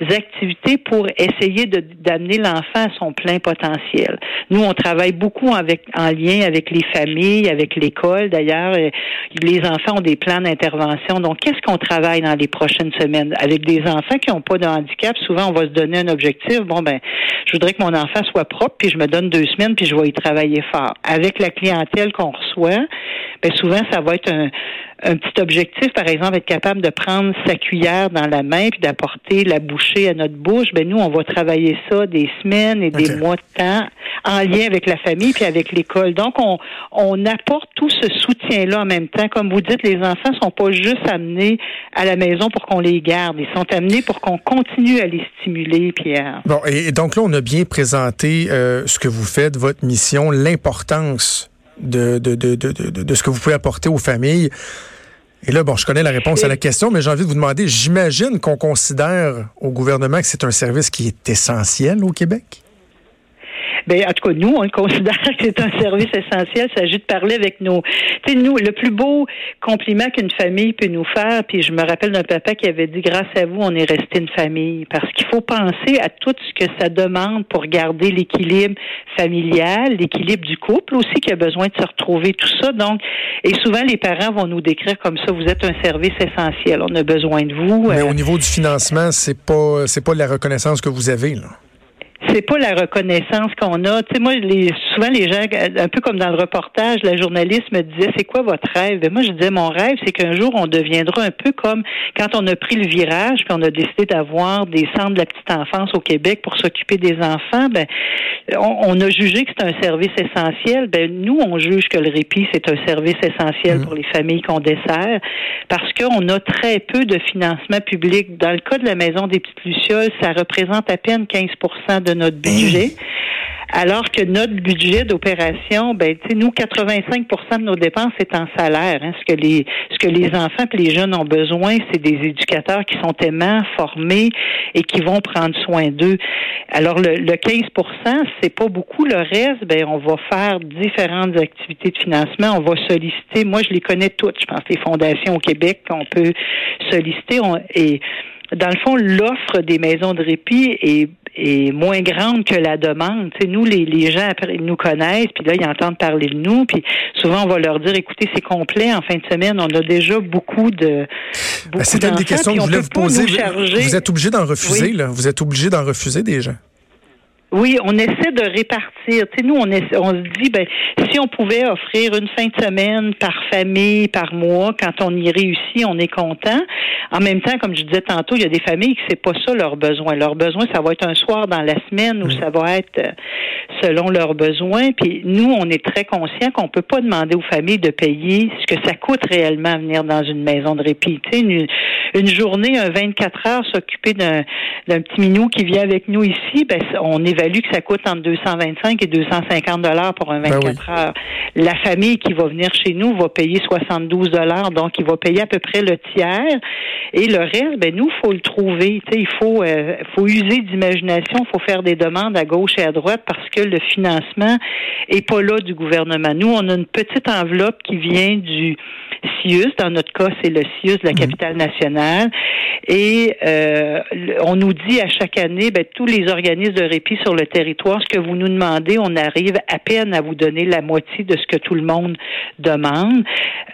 activités 0.00 0.78
pour 0.78 1.06
essayer 1.16 1.66
d'amener 1.66 2.38
l'enfant 2.38 2.86
à 2.86 2.88
son 2.98 3.12
plein 3.12 3.38
potentiel. 3.38 4.18
Nous, 4.50 4.62
on 4.62 4.72
travaille 4.72 5.12
beaucoup 5.12 5.54
avec, 5.54 5.82
en 5.96 6.10
lien 6.10 6.46
avec 6.46 6.70
les 6.70 6.84
familles, 6.94 7.48
avec 7.48 7.74
l'école 7.76 8.30
d'ailleurs. 8.30 8.74
Les 9.42 9.60
enfants 9.60 9.98
ont 9.98 10.00
des 10.00 10.16
plans 10.16 10.40
d'intervention. 10.40 11.20
Donc, 11.20 11.38
qu'est-ce 11.40 11.60
qu'on 11.66 11.76
travaille 11.76 12.20
dans 12.20 12.34
les 12.34 12.48
prochaines 12.48 12.92
semaines? 12.98 13.34
Avec 13.48 13.64
des 13.64 13.80
enfants 13.82 14.18
qui 14.20 14.30
n'ont 14.30 14.42
pas 14.42 14.58
de 14.58 14.66
handicap, 14.66 15.16
souvent, 15.26 15.48
on 15.48 15.52
va 15.52 15.62
se 15.62 15.72
donner 15.72 16.00
un 16.00 16.08
objectif. 16.08 16.60
Bon, 16.60 16.82
ben, 16.82 17.00
je 17.46 17.52
voudrais 17.52 17.72
que 17.72 17.82
mon 17.82 17.94
enfant 17.94 18.22
soit 18.30 18.44
propre, 18.44 18.76
puis 18.78 18.90
je 18.90 18.98
me 18.98 19.06
donne 19.06 19.30
deux 19.30 19.46
semaines, 19.46 19.74
puis 19.74 19.86
je 19.86 19.96
vais 19.96 20.08
y 20.08 20.12
travailler 20.12 20.62
fort. 20.70 20.92
Avec 21.02 21.38
la 21.38 21.48
clientèle 21.48 22.12
qu'on 22.12 22.30
reçoit, 22.30 22.84
ben, 23.42 23.52
souvent, 23.54 23.80
ça 23.90 24.00
va 24.02 24.16
être 24.16 24.30
un, 24.30 24.50
un 25.02 25.16
petit 25.16 25.40
objectif, 25.40 25.92
par 25.92 26.08
exemple, 26.08 26.36
être 26.36 26.44
capable 26.44 26.80
de 26.80 26.90
prendre 26.90 27.32
sa 27.46 27.54
cuillère 27.54 28.10
dans 28.10 28.26
la 28.26 28.42
main 28.42 28.68
puis 28.70 28.80
d'apporter 28.80 29.44
la 29.44 29.60
bouchée 29.60 30.08
à 30.08 30.14
notre 30.14 30.34
bouche. 30.34 30.68
Ben 30.74 30.88
nous, 30.88 30.98
on 30.98 31.08
va 31.08 31.24
travailler 31.24 31.76
ça 31.88 32.06
des 32.06 32.28
semaines 32.42 32.82
et 32.82 32.90
des 32.90 33.16
mois 33.16 33.36
de 33.36 33.42
temps 33.56 33.86
en 34.24 34.40
lien 34.40 34.66
avec 34.66 34.86
la 34.86 34.96
famille 34.96 35.32
puis 35.32 35.44
avec 35.44 35.72
l'école. 35.72 36.14
Donc, 36.14 36.34
on, 36.38 36.58
on 36.90 37.24
apporte 37.26 37.68
tout 37.76 37.90
ce 37.90 38.08
soutien-là 38.08 38.80
en 38.80 38.86
même 38.86 39.08
temps. 39.08 39.28
Comme 39.28 39.52
vous 39.52 39.60
dites, 39.60 39.82
les 39.84 39.98
enfants 39.98 40.32
sont 40.42 40.50
pas 40.50 40.72
juste 40.72 41.08
amenés 41.08 41.58
à 41.94 42.04
la 42.04 42.16
maison 42.16 42.48
pour 42.50 42.66
qu'on 42.66 42.80
les 42.80 43.00
garde. 43.00 43.36
Ils 43.38 43.48
sont 43.54 43.66
amenés 43.72 44.02
pour 44.02 44.20
qu'on 44.20 44.38
continue 44.38 45.00
à 45.00 45.06
les 45.06 45.22
stimuler 45.40 45.92
à... 46.16 46.42
Bon, 46.44 46.60
et, 46.66 46.88
et 46.88 46.92
donc 46.92 47.16
là, 47.16 47.22
on 47.24 47.32
a 47.32 47.40
bien 47.40 47.64
présenté 47.64 48.48
euh, 48.50 48.86
ce 48.86 48.98
que 48.98 49.08
vous 49.08 49.24
faites, 49.24 49.56
votre 49.56 49.84
mission, 49.84 50.30
l'importance 50.30 51.50
de, 51.80 52.18
de, 52.18 52.34
de, 52.34 52.54
de, 52.54 52.72
de, 52.72 53.02
de 53.02 53.14
ce 53.14 53.22
que 53.22 53.30
vous 53.30 53.38
pouvez 53.38 53.54
apporter 53.54 53.88
aux 53.88 53.98
familles. 53.98 54.50
Et 55.46 55.52
là, 55.52 55.62
bon, 55.62 55.76
je 55.76 55.86
connais 55.86 56.02
la 56.02 56.10
réponse 56.10 56.42
à 56.42 56.48
la 56.48 56.56
question, 56.56 56.90
mais 56.90 57.00
j'ai 57.00 57.10
envie 57.10 57.22
de 57.22 57.28
vous 57.28 57.34
demander, 57.34 57.68
j'imagine 57.68 58.40
qu'on 58.40 58.56
considère 58.56 59.48
au 59.60 59.70
gouvernement 59.70 60.20
que 60.20 60.26
c'est 60.26 60.44
un 60.44 60.50
service 60.50 60.90
qui 60.90 61.06
est 61.06 61.28
essentiel 61.28 62.02
au 62.02 62.10
Québec? 62.10 62.62
Ben, 63.88 64.04
en 64.06 64.12
tout 64.12 64.28
cas, 64.28 64.34
nous, 64.34 64.54
on 64.54 64.62
le 64.62 64.68
considère 64.68 65.18
que 65.22 65.32
c'est 65.40 65.60
un 65.60 65.70
service 65.80 66.08
essentiel. 66.12 66.68
Il 66.70 66.78
s'agit 66.78 66.98
de 66.98 67.04
parler 67.04 67.36
avec 67.36 67.58
nos. 67.62 67.80
Tu 68.26 68.32
sais, 68.32 68.38
nous, 68.38 68.56
le 68.56 68.72
plus 68.72 68.90
beau 68.90 69.26
compliment 69.62 70.04
qu'une 70.14 70.30
famille 70.30 70.74
peut 70.74 70.88
nous 70.88 71.06
faire, 71.16 71.42
puis 71.44 71.62
je 71.62 71.72
me 71.72 71.80
rappelle 71.80 72.12
d'un 72.12 72.22
papa 72.22 72.54
qui 72.54 72.68
avait 72.68 72.86
dit 72.86 73.00
grâce 73.00 73.32
à 73.34 73.46
vous, 73.46 73.60
on 73.60 73.74
est 73.74 73.88
resté 73.90 74.18
une 74.18 74.28
famille. 74.36 74.84
Parce 74.90 75.10
qu'il 75.14 75.26
faut 75.28 75.40
penser 75.40 75.98
à 76.02 76.10
tout 76.10 76.34
ce 76.38 76.64
que 76.66 76.70
ça 76.78 76.90
demande 76.90 77.46
pour 77.48 77.64
garder 77.64 78.10
l'équilibre 78.10 78.74
familial, 79.16 79.96
l'équilibre 79.98 80.46
du 80.46 80.58
couple 80.58 80.96
aussi, 80.96 81.14
qui 81.22 81.32
a 81.32 81.36
besoin 81.36 81.66
de 81.68 81.72
se 81.80 81.86
retrouver, 81.86 82.34
tout 82.34 82.48
ça. 82.60 82.72
Donc, 82.72 83.00
et 83.42 83.54
souvent, 83.64 83.82
les 83.88 83.96
parents 83.96 84.32
vont 84.32 84.46
nous 84.46 84.60
décrire 84.60 84.98
comme 84.98 85.16
ça, 85.16 85.32
vous 85.32 85.44
êtes 85.44 85.64
un 85.64 85.72
service 85.82 86.12
essentiel. 86.20 86.82
On 86.82 86.94
a 86.94 87.02
besoin 87.02 87.42
de 87.42 87.54
vous. 87.54 87.88
Mais 87.88 88.02
Euh, 88.02 88.10
au 88.10 88.14
niveau 88.14 88.36
du 88.36 88.44
financement, 88.44 89.12
c'est 89.12 89.38
pas 89.38 89.86
c'est 89.86 90.04
pas 90.04 90.14
la 90.14 90.26
reconnaissance 90.26 90.80
que 90.82 90.90
vous 90.90 91.08
avez, 91.08 91.34
là. 91.34 91.48
C'est 92.26 92.42
pas 92.42 92.58
la 92.58 92.74
reconnaissance 92.74 93.52
qu'on 93.60 93.84
a. 93.84 94.02
Tu 94.02 94.14
sais, 94.14 94.20
moi, 94.20 94.34
les, 94.34 94.70
souvent, 94.94 95.08
les 95.08 95.30
gens, 95.30 95.42
un 95.76 95.88
peu 95.88 96.00
comme 96.00 96.18
dans 96.18 96.30
le 96.30 96.36
reportage, 96.36 96.98
la 97.04 97.16
journaliste 97.16 97.70
me 97.72 97.82
disait, 97.82 98.10
c'est 98.16 98.24
quoi 98.24 98.42
votre 98.42 98.68
rêve? 98.74 99.00
Ben, 99.00 99.12
moi, 99.12 99.22
je 99.22 99.30
disais, 99.30 99.50
mon 99.50 99.68
rêve, 99.68 99.96
c'est 100.04 100.12
qu'un 100.12 100.32
jour, 100.32 100.50
on 100.54 100.66
deviendra 100.66 101.22
un 101.22 101.30
peu 101.30 101.52
comme 101.52 101.82
quand 102.18 102.34
on 102.34 102.46
a 102.48 102.56
pris 102.56 102.76
le 102.76 102.88
virage, 102.88 103.44
puis 103.44 103.52
on 103.52 103.62
a 103.62 103.70
décidé 103.70 104.04
d'avoir 104.06 104.66
des 104.66 104.88
centres 104.96 105.14
de 105.14 105.18
la 105.18 105.26
petite 105.26 105.50
enfance 105.50 105.90
au 105.94 106.00
Québec 106.00 106.40
pour 106.42 106.56
s'occuper 106.58 106.96
des 106.96 107.16
enfants. 107.18 107.68
Ben, 107.70 107.86
on, 108.56 108.88
on 108.88 109.00
a 109.00 109.10
jugé 109.10 109.44
que 109.44 109.52
c'est 109.56 109.66
un 109.66 109.80
service 109.80 110.12
essentiel. 110.18 110.88
Ben, 110.88 111.10
nous, 111.12 111.38
on 111.38 111.58
juge 111.58 111.88
que 111.88 111.98
le 111.98 112.10
répit, 112.10 112.48
c'est 112.52 112.68
un 112.68 112.84
service 112.86 113.16
essentiel 113.22 113.82
pour 113.82 113.94
les 113.94 114.04
familles 114.12 114.42
qu'on 114.42 114.60
dessert 114.60 115.20
parce 115.68 115.92
qu'on 115.92 116.28
a 116.28 116.40
très 116.40 116.80
peu 116.80 117.04
de 117.04 117.18
financement 117.30 117.80
public. 117.84 118.36
Dans 118.38 118.52
le 118.52 118.58
cas 118.58 118.78
de 118.78 118.84
la 118.84 118.94
Maison 118.94 119.26
des 119.26 119.38
Petites 119.38 119.64
Lucioles, 119.64 120.10
ça 120.20 120.32
représente 120.32 120.90
à 120.90 120.96
peine 120.96 121.26
15 121.26 121.46
de 122.00 122.07
notre 122.14 122.36
budget. 122.36 122.92
alors 123.72 124.04
que 124.10 124.24
notre 124.24 124.54
budget 124.54 125.04
d'opération, 125.04 125.94
ben, 125.94 126.16
tu 126.16 126.30
sais, 126.30 126.34
nous, 126.34 126.48
85% 126.48 127.58
de 127.58 127.64
nos 127.64 127.74
dépenses 127.74 128.12
est 128.18 128.34
en 128.34 128.46
salaire. 128.56 128.98
Hein. 129.02 129.12
Ce 129.20 129.24
que 129.32 129.38
les, 129.38 129.66
ce 129.90 129.98
que 129.98 130.08
les 130.08 130.28
enfants 130.28 130.64
et 130.72 130.76
les 130.76 130.90
jeunes 130.90 131.14
ont 131.14 131.24
besoin, 131.24 131.76
c'est 131.92 132.00
des 132.00 132.18
éducateurs 132.28 132.84
qui 132.84 132.96
sont 133.02 133.14
aimants, 133.20 133.62
formés 133.76 134.30
et 134.74 134.82
qui 134.82 135.02
vont 135.02 135.20
prendre 135.20 135.54
soin 135.64 135.88
d'eux. 135.88 136.16
Alors, 136.70 136.98
le, 136.98 137.16
le 137.16 137.32
15% 137.32 137.68
c'est 138.42 138.54
pas 138.54 138.68
beaucoup. 138.68 139.04
Le 139.04 139.16
reste, 139.16 139.64
ben, 139.66 139.84
on 139.86 139.98
va 139.98 140.16
faire 140.30 140.60
différentes 140.60 141.36
activités 141.38 141.90
de 141.90 141.98
financement. 141.98 142.56
On 142.56 142.60
va 142.60 142.74
solliciter. 142.88 143.44
Moi, 143.44 143.60
je 143.68 143.74
les 143.74 143.80
connais 143.80 144.10
toutes. 144.10 144.36
Je 144.40 144.46
pense 144.46 144.62
les 144.70 144.78
fondations 144.78 145.36
au 145.36 145.40
Québec 145.40 145.82
qu'on 145.88 146.04
peut 146.06 146.32
solliciter. 146.90 147.40
et 147.74 148.00
dans 148.56 148.68
le 148.68 148.76
fond, 148.84 148.96
l'offre 148.96 149.62
des 149.62 149.78
maisons 149.78 150.14
de 150.14 150.22
répit 150.22 150.78
est, 150.80 151.10
est 151.36 151.72
moins 151.72 152.00
grande 152.00 152.44
que 152.44 152.54
la 152.54 152.76
demande. 152.76 153.30
sais, 153.40 153.46
nous, 153.46 153.64
les, 153.64 153.84
les 153.84 154.10
gens, 154.10 154.26
après, 154.28 154.54
ils 154.54 154.64
nous 154.64 154.76
connaissent, 154.76 155.28
puis 155.34 155.44
là, 155.44 155.54
ils 155.54 155.66
entendent 155.66 155.98
parler 155.98 156.28
de 156.28 156.36
nous, 156.36 156.64
puis 156.64 156.82
souvent, 157.14 157.44
on 157.44 157.48
va 157.48 157.58
leur 157.58 157.78
dire, 157.80 157.94
écoutez, 157.94 158.28
c'est 158.34 158.40
complet, 158.40 158.92
en 158.94 159.02
fin 159.02 159.16
de 159.16 159.22
semaine, 159.30 159.60
on 159.60 159.66
a 159.66 159.80
déjà 159.80 160.18
beaucoup 160.20 160.70
de... 160.70 161.06
Ben, 161.72 161.84
c'est 161.84 162.02
une 162.04 162.14
des 162.14 162.24
questions 162.24 162.54
que 162.54 162.60
je 162.60 162.64
voulais 162.64 162.80
vous 162.80 162.88
poser. 162.88 163.26
Vous 163.26 163.96
êtes 163.96 164.08
obligé 164.08 164.30
d'en 164.30 164.46
refuser, 164.46 164.92
là. 164.92 165.08
Vous 165.08 165.28
êtes 165.28 165.42
obligé 165.42 165.68
d'en 165.68 165.84
refuser 165.84 166.22
des 166.22 166.40
gens. 166.40 166.56
Oui, 167.50 167.78
on 167.82 167.92
essaie 167.94 168.32
de 168.32 168.42
répartir. 168.42 168.92
Tu 169.06 169.38
sais, 169.38 169.42
nous, 169.42 169.54
on, 169.54 169.66
on 169.66 170.10
se 170.10 170.40
dit, 170.40 170.50
ben, 170.50 170.66
si 171.10 171.18
on 171.18 171.26
pouvait 171.26 171.66
offrir 171.66 172.14
une 172.14 172.28
fin 172.36 172.46
de 172.46 172.62
semaine 172.62 173.14
par 173.14 173.34
famille, 173.50 174.08
par 174.08 174.34
mois, 174.34 174.74
quand 174.78 174.92
on 175.02 175.16
y 175.16 175.30
réussit, 175.30 175.86
on 175.86 175.98
est 175.98 176.12
content. 176.12 176.60
En 177.10 177.20
même 177.20 177.40
temps, 177.40 177.56
comme 177.58 177.74
je 177.74 177.84
disais 177.84 178.02
tantôt, 178.02 178.36
il 178.36 178.42
y 178.42 178.44
a 178.44 178.50
des 178.50 178.60
familles 178.60 178.94
qui 178.96 179.02
c'est 179.08 179.22
pas 179.22 179.32
ça 179.46 179.54
leur 179.54 179.76
besoin. 179.76 180.14
Leur 180.14 180.34
besoin, 180.34 180.64
ça 180.74 180.82
va 180.82 180.92
être 180.92 181.08
un 181.08 181.14
soir 181.14 181.46
dans 181.46 181.62
la 181.62 181.74
semaine 181.88 182.22
ou 182.22 182.26
mm. 182.26 182.32
ça 182.32 182.50
va 182.50 182.76
être 182.76 182.98
euh, 182.98 183.12
selon 183.82 184.10
leurs 184.10 184.34
besoins. 184.34 184.92
Puis 184.92 185.22
nous, 185.24 185.50
on 185.50 185.70
est 185.70 185.82
très 185.82 186.04
conscients 186.04 186.50
qu'on 186.52 186.68
peut 186.68 186.82
pas 186.82 187.00
demander 187.00 187.34
aux 187.34 187.42
familles 187.50 187.78
de 187.78 187.90
payer 187.90 188.50
ce 188.60 188.74
que 188.74 188.82
ça 188.86 188.94
coûte 188.94 189.24
réellement 189.30 189.78
venir 189.78 190.04
dans 190.04 190.22
une 190.22 190.42
maison 190.42 190.74
de 190.74 190.82
répit. 190.82 191.20
Tu 191.30 191.38
sais, 191.38 191.40
une, 191.40 191.66
une 192.14 192.26
journée, 192.26 192.78
un 192.78 192.90
24 192.90 193.46
heures, 193.46 193.64
s'occuper 193.72 194.12
d'un, 194.12 194.42
d'un 194.86 195.00
petit 195.00 195.20
minou 195.20 195.48
qui 195.48 195.64
vient 195.64 195.82
avec 195.82 196.08
nous 196.08 196.24
ici, 196.24 196.66
ben, 196.68 196.80
on 197.00 197.24
est 197.24 197.37
évalue 197.38 197.60
que 197.60 197.72
ça 197.72 197.80
coûte 197.80 198.00
entre 198.06 198.22
225 198.22 199.02
et 199.02 199.06
250 199.06 199.82
dollars 199.82 200.14
pour 200.14 200.32
un 200.32 200.40
24 200.40 200.62
ben 200.62 200.92
heures. 200.92 201.14
La 201.56 201.74
famille 201.76 202.18
qui 202.18 202.32
va 202.32 202.44
venir 202.44 202.68
chez 202.74 202.94
nous 202.94 203.16
va 203.16 203.28
payer 203.28 203.60
72 203.64 204.30
dollars, 204.30 204.70
donc 204.70 204.92
il 204.98 205.04
va 205.04 205.16
payer 205.16 205.42
à 205.42 205.46
peu 205.46 205.58
près 205.58 205.82
le 205.82 205.96
tiers. 206.14 206.60
Et 207.12 207.26
le 207.26 207.38
reste, 207.38 207.78
ben 207.78 207.94
nous, 207.94 208.10
faut 208.22 208.32
le 208.32 208.40
trouver. 208.40 209.00
il 209.12 209.28
faut, 209.40 209.62
euh, 209.62 209.96
faut 210.14 210.26
user 210.26 210.60
d'imagination, 210.60 211.44
faut 211.52 211.60
faire 211.66 211.82
des 211.82 211.96
demandes 211.96 212.36
à 212.36 212.44
gauche 212.44 212.72
et 212.78 212.82
à 212.82 212.92
droite 212.92 213.22
parce 213.26 213.48
que 213.50 213.62
le 213.62 213.78
financement 213.92 214.56
est 215.08 215.26
pas 215.26 215.42
là 215.42 215.58
du 215.58 215.74
gouvernement. 215.74 216.34
Nous, 216.34 216.48
on 216.48 216.68
a 216.68 216.74
une 216.74 216.86
petite 216.86 217.28
enveloppe 217.28 217.82
qui 217.82 217.96
vient 217.96 218.36
du 218.36 218.76
CIUS. 219.42 219.72
Dans 219.78 219.90
notre 219.90 220.12
cas, 220.12 220.28
c'est 220.42 220.50
le 220.50 220.62
CIUS 220.62 220.98
de 220.98 221.04
la 221.04 221.12
mhm. 221.12 221.18
capitale 221.18 221.56
nationale. 221.56 222.30
Et 222.86 223.36
euh, 223.46 224.00
on 224.44 224.56
nous 224.56 224.72
dit 224.72 225.00
à 225.00 225.08
chaque 225.08 225.38
année, 225.38 225.70
ben, 225.70 225.84
tous 225.94 226.06
les 226.06 226.30
organismes 226.30 226.74
de 226.74 226.84
répit 226.84 227.18
sur 227.24 227.27
le 227.34 227.46
territoire, 227.46 228.00
ce 228.02 228.18
que 228.18 228.20
vous 228.20 228.36
nous 228.36 228.48
demandez, 228.48 228.98
on 228.98 229.16
arrive 229.16 229.56
à 229.68 229.78
peine 229.78 230.14
à 230.14 230.20
vous 230.20 230.34
donner 230.34 230.64
la 230.64 230.82
moitié 230.82 231.24
de 231.24 231.36
ce 231.36 231.46
que 231.46 231.56
tout 231.56 231.74
le 231.74 231.82
monde 231.82 232.16
demande, 232.58 233.24